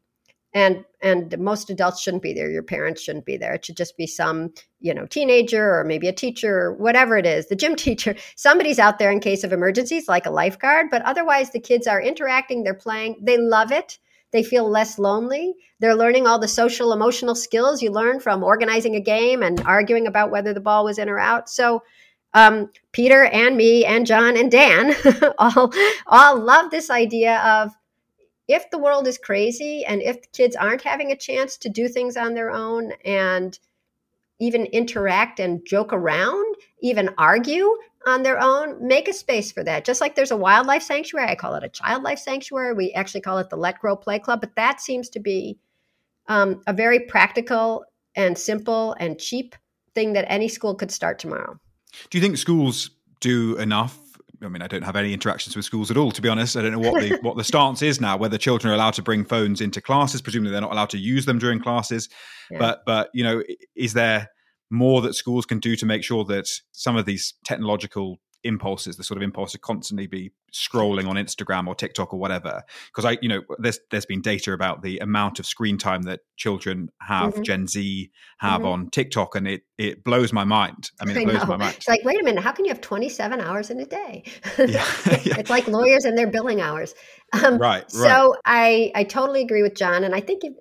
[0.55, 2.51] and and most adults shouldn't be there.
[2.51, 3.55] Your parents shouldn't be there.
[3.55, 7.27] It should just be some you know teenager or maybe a teacher or whatever it
[7.27, 8.15] is the gym teacher.
[8.37, 12.01] Somebody's out there in case of emergencies like a lifeguard but otherwise the kids are
[12.01, 13.99] interacting they're playing they love it.
[14.33, 15.55] They feel less lonely.
[15.79, 20.09] They're learning all the social emotional skills you learn from organizing a game and arguing
[20.09, 21.49] about whether the ball was in or out.
[21.49, 21.83] So
[22.33, 24.95] um, Peter and me and Jon and Dan
[25.39, 25.73] all
[26.09, 27.73] all love this idea of
[28.49, 32.17] if the world is crazy and if kids aren't having a chance to do things
[32.17, 33.59] on their own and
[34.41, 37.77] even interact and joke around, even argue
[38.07, 39.85] on their own, make a space for that.
[39.85, 42.75] Just like there's a wildlife sanctuary, I call it a child life sanctuary.
[42.75, 45.59] We actually call it the Let Grow Play Club, but that seems to be
[46.29, 49.55] um, a very practical and simple and cheap
[49.95, 51.59] thing that any school could start tomorrow.
[52.11, 54.04] Do you think schools do enough
[54.43, 56.57] I mean, I don't have any interactions with schools at all, to be honest.
[56.57, 58.17] I don't know what the what the stance is now.
[58.17, 61.27] Whether children are allowed to bring phones into classes, presumably they're not allowed to use
[61.27, 62.09] them during classes.
[62.51, 62.59] Yeah.
[62.59, 63.43] But but you know,
[63.77, 64.29] is there
[64.71, 69.05] more that schools can do to make sure that some of these technological impulses, the
[69.05, 72.63] sort of impulse to constantly be scrolling on Instagram or TikTok or whatever.
[72.87, 76.21] Because I, you know, there's there's been data about the amount of screen time that
[76.37, 77.43] children have, mm-hmm.
[77.43, 78.69] Gen Z have mm-hmm.
[78.69, 80.91] on TikTok, and it it blows my mind.
[81.01, 81.75] I mean, it blows my mind.
[81.77, 84.23] It's like, wait a minute, how can you have 27 hours in a day?
[84.59, 84.67] yeah.
[84.69, 85.39] yeah.
[85.39, 86.95] It's like lawyers and their billing hours.
[87.33, 87.91] Um, right, right.
[87.91, 90.55] So I I totally agree with Jon, and I think it,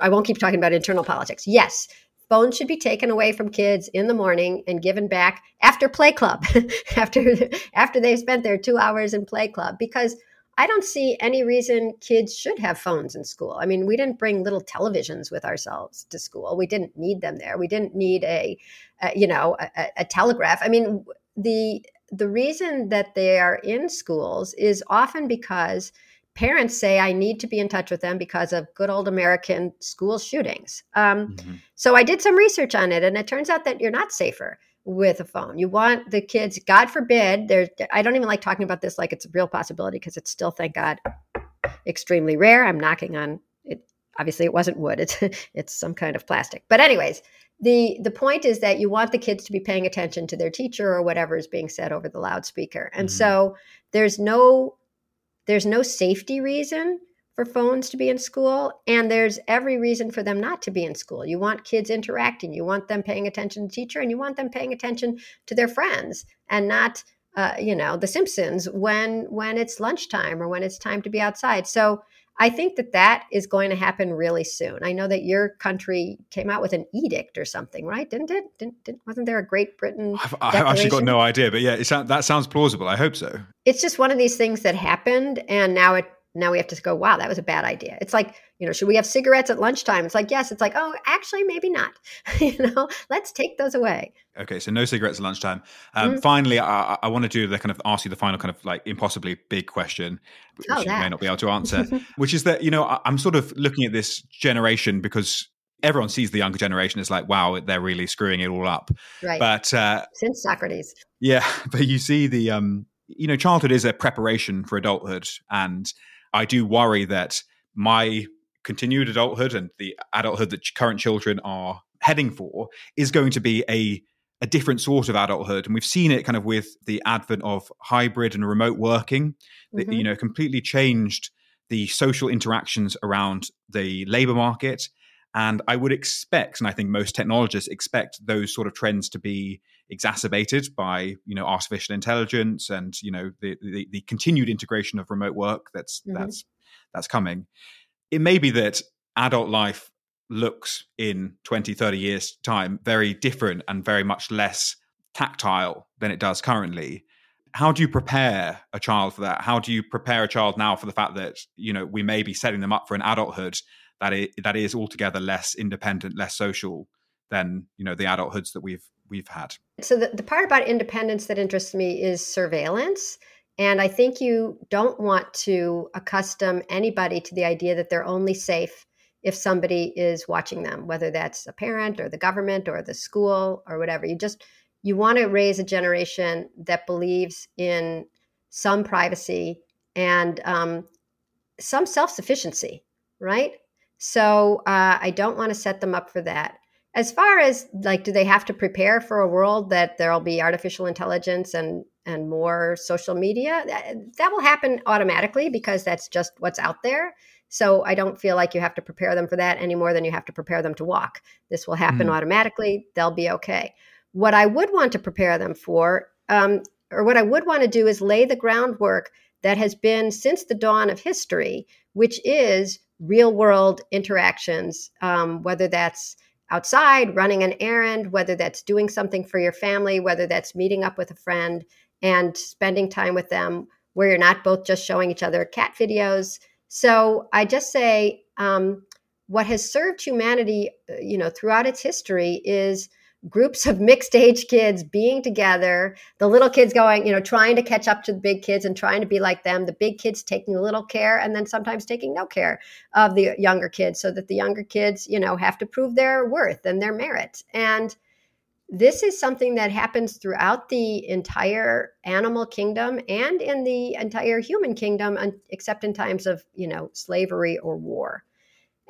[0.00, 1.46] I won't keep talking about internal politics.
[1.46, 1.86] Yes,
[2.32, 6.10] phones should be taken away from kids in the morning and given back after play
[6.10, 6.42] club
[6.96, 7.36] after
[7.74, 10.16] after they've spent their two hours in play club because
[10.56, 13.58] i don't see any reason kids should have phones in school.
[13.60, 16.56] I mean we didn't bring little televisions with ourselves to school.
[16.56, 17.58] We didn't need them there.
[17.58, 18.56] We didn't need a,
[19.02, 20.60] a you know a, a telegraph.
[20.62, 21.04] I mean
[21.36, 25.92] the the reason that they are in schools is often because
[26.34, 29.72] parents say I need to be in touch with them because of good old American
[29.80, 30.82] school shootings.
[30.94, 31.54] Um, mm-hmm.
[31.74, 34.58] So I did some research on it, and it turns out that you're not safer
[34.84, 35.58] with a phone.
[35.58, 37.68] You want the kids, God forbid, there.
[37.92, 40.50] I don't even like talking about this like it's a real possibility because it's still,
[40.50, 40.98] thank God,
[41.86, 42.64] extremely rare.
[42.64, 43.84] I'm knocking on it.
[44.18, 45.00] Obviously, it wasn't wood.
[45.00, 45.18] It's
[45.54, 46.64] it's some kind of plastic.
[46.68, 47.22] But anyways,
[47.60, 50.50] the the point is that you want the kids to be paying attention to their
[50.50, 52.90] teacher or whatever is being said over the loudspeaker.
[52.92, 53.16] And mm-hmm.
[53.16, 53.56] so
[53.92, 54.76] there's no
[55.46, 57.00] there's no safety reason
[57.34, 60.84] for phones to be in school, and there's every reason for them not to be
[60.84, 61.24] in school.
[61.24, 64.50] You want kids interacting, you want them paying attention to teacher, and you want them
[64.50, 67.02] paying attention to their friends, and not,
[67.36, 71.20] uh, you know, The Simpsons when when it's lunchtime or when it's time to be
[71.20, 71.66] outside.
[71.66, 72.02] So
[72.38, 74.78] I think that that is going to happen really soon.
[74.82, 78.08] I know that your country came out with an edict or something, right?
[78.08, 78.44] Didn't it?
[78.58, 80.18] Didn't, didn't wasn't there a Great Britain?
[80.22, 82.88] I've, I've, actually got no idea, but yeah, that sounds plausible.
[82.88, 83.38] I hope so.
[83.64, 86.80] It's just one of these things that happened, and now it now we have to
[86.80, 86.94] go.
[86.94, 87.98] Wow, that was a bad idea.
[88.00, 90.06] It's like you know, should we have cigarettes at lunchtime?
[90.06, 90.52] It's like yes.
[90.52, 91.92] It's like oh, actually, maybe not.
[92.40, 94.12] you know, let's take those away.
[94.38, 95.62] Okay, so no cigarettes at lunchtime.
[95.94, 96.20] Um, mm-hmm.
[96.20, 98.64] Finally, I, I want to do the kind of ask you the final kind of
[98.64, 100.20] like impossibly big question,
[100.56, 101.84] which oh, you may not be able to answer,
[102.16, 105.48] which is that you know I'm sort of looking at this generation because
[105.82, 108.90] everyone sees the younger generation as like, wow, they're really screwing it all up.
[109.22, 109.40] Right.
[109.40, 113.92] But uh, since Socrates, yeah, but you see the um, you know, childhood is a
[113.92, 115.92] preparation for adulthood, and
[116.32, 117.42] I do worry that
[117.74, 118.26] my
[118.64, 123.64] continued adulthood and the adulthood that current children are heading for is going to be
[123.68, 124.02] a
[124.40, 127.70] a different sort of adulthood and we've seen it kind of with the advent of
[127.80, 129.36] hybrid and remote working
[129.72, 129.92] that mm-hmm.
[129.92, 131.30] you know completely changed
[131.68, 134.88] the social interactions around the labor market
[135.34, 139.18] and i would expect and i think most technologists expect those sort of trends to
[139.18, 144.98] be exacerbated by you know artificial intelligence and you know the the, the continued integration
[144.98, 146.18] of remote work that's mm-hmm.
[146.18, 146.44] that's
[146.94, 147.46] that's coming
[148.10, 148.80] it may be that
[149.16, 149.90] adult life
[150.32, 154.76] looks in 20, 30 years' time very different and very much less
[155.14, 157.04] tactile than it does currently.
[157.52, 159.42] How do you prepare a child for that?
[159.42, 162.22] How do you prepare a child now for the fact that you know we may
[162.22, 163.58] be setting them up for an adulthood
[164.00, 166.88] that is, that is altogether less independent, less social
[167.32, 169.56] than you know the adulthoods that we've we've had?
[169.80, 173.18] So the, the part about independence that interests me is surveillance.
[173.58, 178.34] And I think you don't want to accustom anybody to the idea that they're only
[178.34, 178.86] safe
[179.22, 183.62] if somebody is watching them, whether that's a parent or the government or the school
[183.66, 184.06] or whatever.
[184.06, 184.44] You just
[184.82, 188.06] you want to raise a generation that believes in
[188.50, 189.60] some privacy
[189.96, 190.86] and um,
[191.60, 192.84] some self sufficiency,
[193.20, 193.52] right?
[193.98, 196.56] So uh, I don't want to set them up for that.
[196.94, 200.42] As far as like, do they have to prepare for a world that there'll be
[200.42, 203.62] artificial intelligence and and more social media?
[203.66, 207.14] That, that will happen automatically because that's just what's out there.
[207.48, 210.04] So I don't feel like you have to prepare them for that any more than
[210.04, 211.20] you have to prepare them to walk.
[211.50, 212.10] This will happen mm.
[212.10, 212.86] automatically.
[212.94, 213.74] They'll be okay.
[214.12, 217.68] What I would want to prepare them for, um, or what I would want to
[217.68, 219.10] do, is lay the groundwork
[219.42, 225.68] that has been since the dawn of history, which is real world interactions, um, whether
[225.68, 226.16] that's
[226.52, 230.98] outside running an errand, whether that's doing something for your family, whether that's meeting up
[230.98, 231.64] with a friend
[232.02, 236.38] and spending time with them where you're not both just showing each other cat videos.
[236.68, 238.84] So I just say um,
[239.28, 242.88] what has served humanity, uh, you know, throughout its history is
[243.28, 247.62] groups of mixed age kids being together, the little kids going, you know, trying to
[247.62, 250.22] catch up to the big kids and trying to be like them, the big kids
[250.22, 252.60] taking a little care and then sometimes taking no care
[252.94, 256.28] of the younger kids so that the younger kids, you know, have to prove their
[256.28, 257.44] worth and their merit.
[257.54, 257.94] And
[258.68, 264.74] this is something that happens throughout the entire animal kingdom and in the entire human
[264.74, 265.18] kingdom
[265.50, 268.24] except in times of, you know, slavery or war.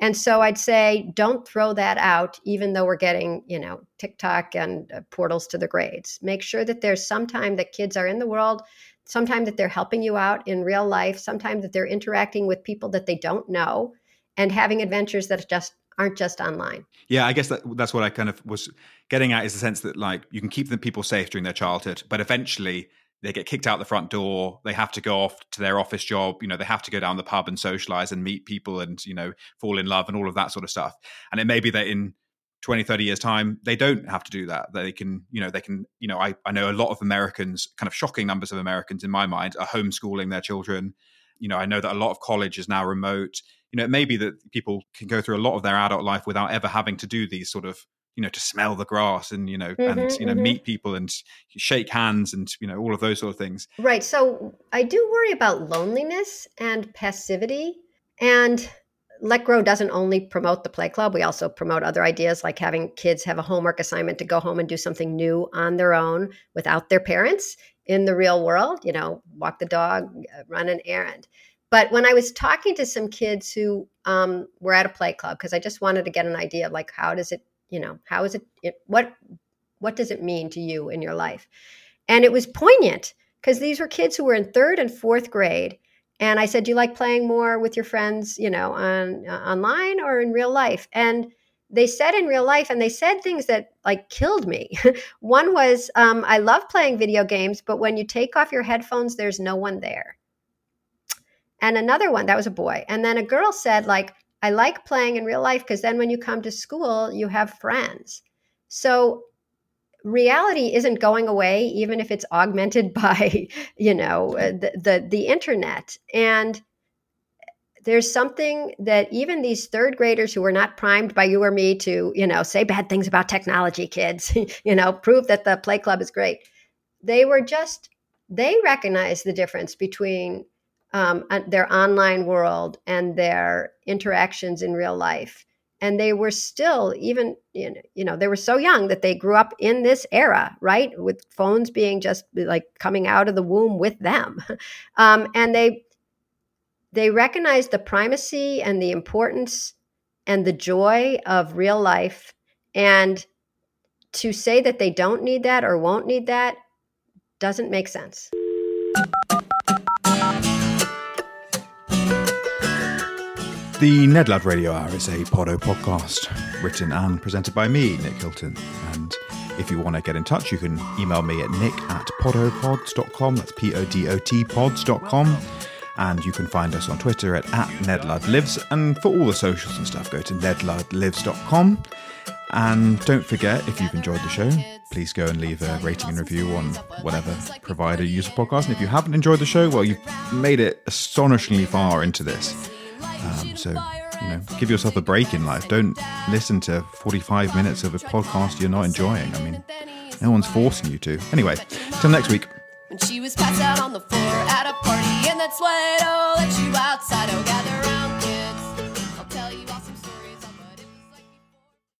[0.01, 4.55] And so I'd say don't throw that out, even though we're getting, you know, TikTok
[4.55, 6.19] and uh, portals to the grades.
[6.21, 8.63] Make sure that there's some time that kids are in the world,
[9.05, 12.89] sometime that they're helping you out in real life, sometime that they're interacting with people
[12.89, 13.93] that they don't know
[14.35, 16.85] and having adventures that just aren't just online.
[17.07, 18.69] Yeah, I guess that that's what I kind of was
[19.09, 21.53] getting at is the sense that like you can keep the people safe during their
[21.53, 22.89] childhood, but eventually
[23.23, 26.03] they get kicked out the front door they have to go off to their office
[26.03, 28.79] job you know they have to go down the pub and socialize and meet people
[28.79, 30.93] and you know fall in love and all of that sort of stuff.
[31.31, 32.13] And it may be that in
[32.61, 35.59] 20 30 years time they don't have to do that they can you know they
[35.59, 38.57] can you know I, I know a lot of americans kind of shocking numbers of
[38.57, 40.93] americans in my mind are homeschooling their children.
[41.39, 43.41] You know i know that a lot of college is now remote.
[43.71, 46.03] You know it may be that people can go through a lot of their adult
[46.03, 47.85] life without ever having to do these sort of
[48.15, 50.43] you know to smell the grass and you know mm-hmm, and you know mm-hmm.
[50.43, 51.13] meet people and
[51.47, 55.09] shake hands and you know all of those sort of things right so i do
[55.11, 57.75] worry about loneliness and passivity
[58.21, 58.69] and
[59.21, 62.91] let grow doesn't only promote the play club we also promote other ideas like having
[62.95, 66.29] kids have a homework assignment to go home and do something new on their own
[66.55, 67.55] without their parents
[67.85, 70.05] in the real world you know walk the dog
[70.37, 71.27] uh, run an errand
[71.71, 75.37] but when i was talking to some kids who um, were at a play club
[75.37, 77.41] because i just wanted to get an idea of like how does it
[77.73, 79.13] you know how is it, it what
[79.79, 81.47] what does it mean to you in your life?
[82.07, 85.79] And it was poignant because these were kids who were in third and fourth grade
[86.19, 89.41] and i said do you like playing more with your friends you know on uh,
[89.45, 90.87] online or in real life?
[90.93, 91.33] And
[91.71, 94.69] they said in real life and they said things that like killed me.
[95.21, 99.15] One was um, i love playing video games but when you take off your headphones
[99.15, 100.17] there's no one there.
[101.59, 104.13] And another one that was a boy and then a girl said like
[104.43, 107.57] I like playing in real life because then when you come to school, you have
[107.59, 108.21] friends.
[108.67, 109.23] So
[110.03, 115.27] reality isn't going away, even if it's augmented by, you know, uh, the, the, the
[115.27, 115.97] internet.
[116.13, 116.61] And
[117.85, 121.77] there's something that even these third graders who were not primed by you or me
[121.77, 124.35] to, you know, say bad things about technology, kids,
[124.65, 126.39] you know, prove that the play club is great.
[127.01, 127.89] They were just,
[128.29, 130.45] they recognize the difference between
[130.93, 135.45] um, their online world and their interactions in real life.
[135.81, 139.53] And they were still even you know they were so young that they grew up
[139.59, 140.91] in this era right?
[140.97, 144.43] With phones being just like coming out of the womb with them.
[144.97, 145.83] Um, and they
[146.93, 149.73] they recognized the primacy and the importance
[150.27, 152.33] and the joy of real life.
[152.75, 153.25] And
[154.13, 156.55] to say that they don't need that or won't need that
[157.39, 158.29] doesn't make sense
[163.83, 168.13] The Ned Ludd Radio Hour is a Podot podcast written and presented by me, Nick
[168.13, 168.55] Hilton.
[168.93, 169.13] And
[169.59, 173.35] if you want to get in touch, you can email me at nick at podotpods.com.
[173.35, 175.37] That's P O D O T pods.com.
[175.97, 178.65] And you can find us on Twitter at, at NedLuddLives.
[178.71, 181.83] And for all the socials and stuff, go to nedluddlives.com.
[182.51, 184.49] And don't forget, if you've enjoyed the show,
[184.91, 186.69] please go and leave a rating and review on
[187.01, 188.67] whatever provider you use for podcast.
[188.67, 189.99] And if you haven't enjoyed the show, well, you've
[190.31, 192.69] made it astonishingly far into this.
[193.23, 195.67] Um, so, you know, give yourself a break in life.
[195.67, 195.97] Don't
[196.29, 199.33] listen to 45 minutes of a podcast you're not enjoying.
[199.35, 199.63] I mean,
[200.21, 201.19] no one's forcing you to.
[201.31, 201.55] Anyway,
[202.01, 202.47] till next week.
[202.89, 207.29] When she was passed out on the floor at a party, and let you outside,
[207.31, 208.22] oh, gather.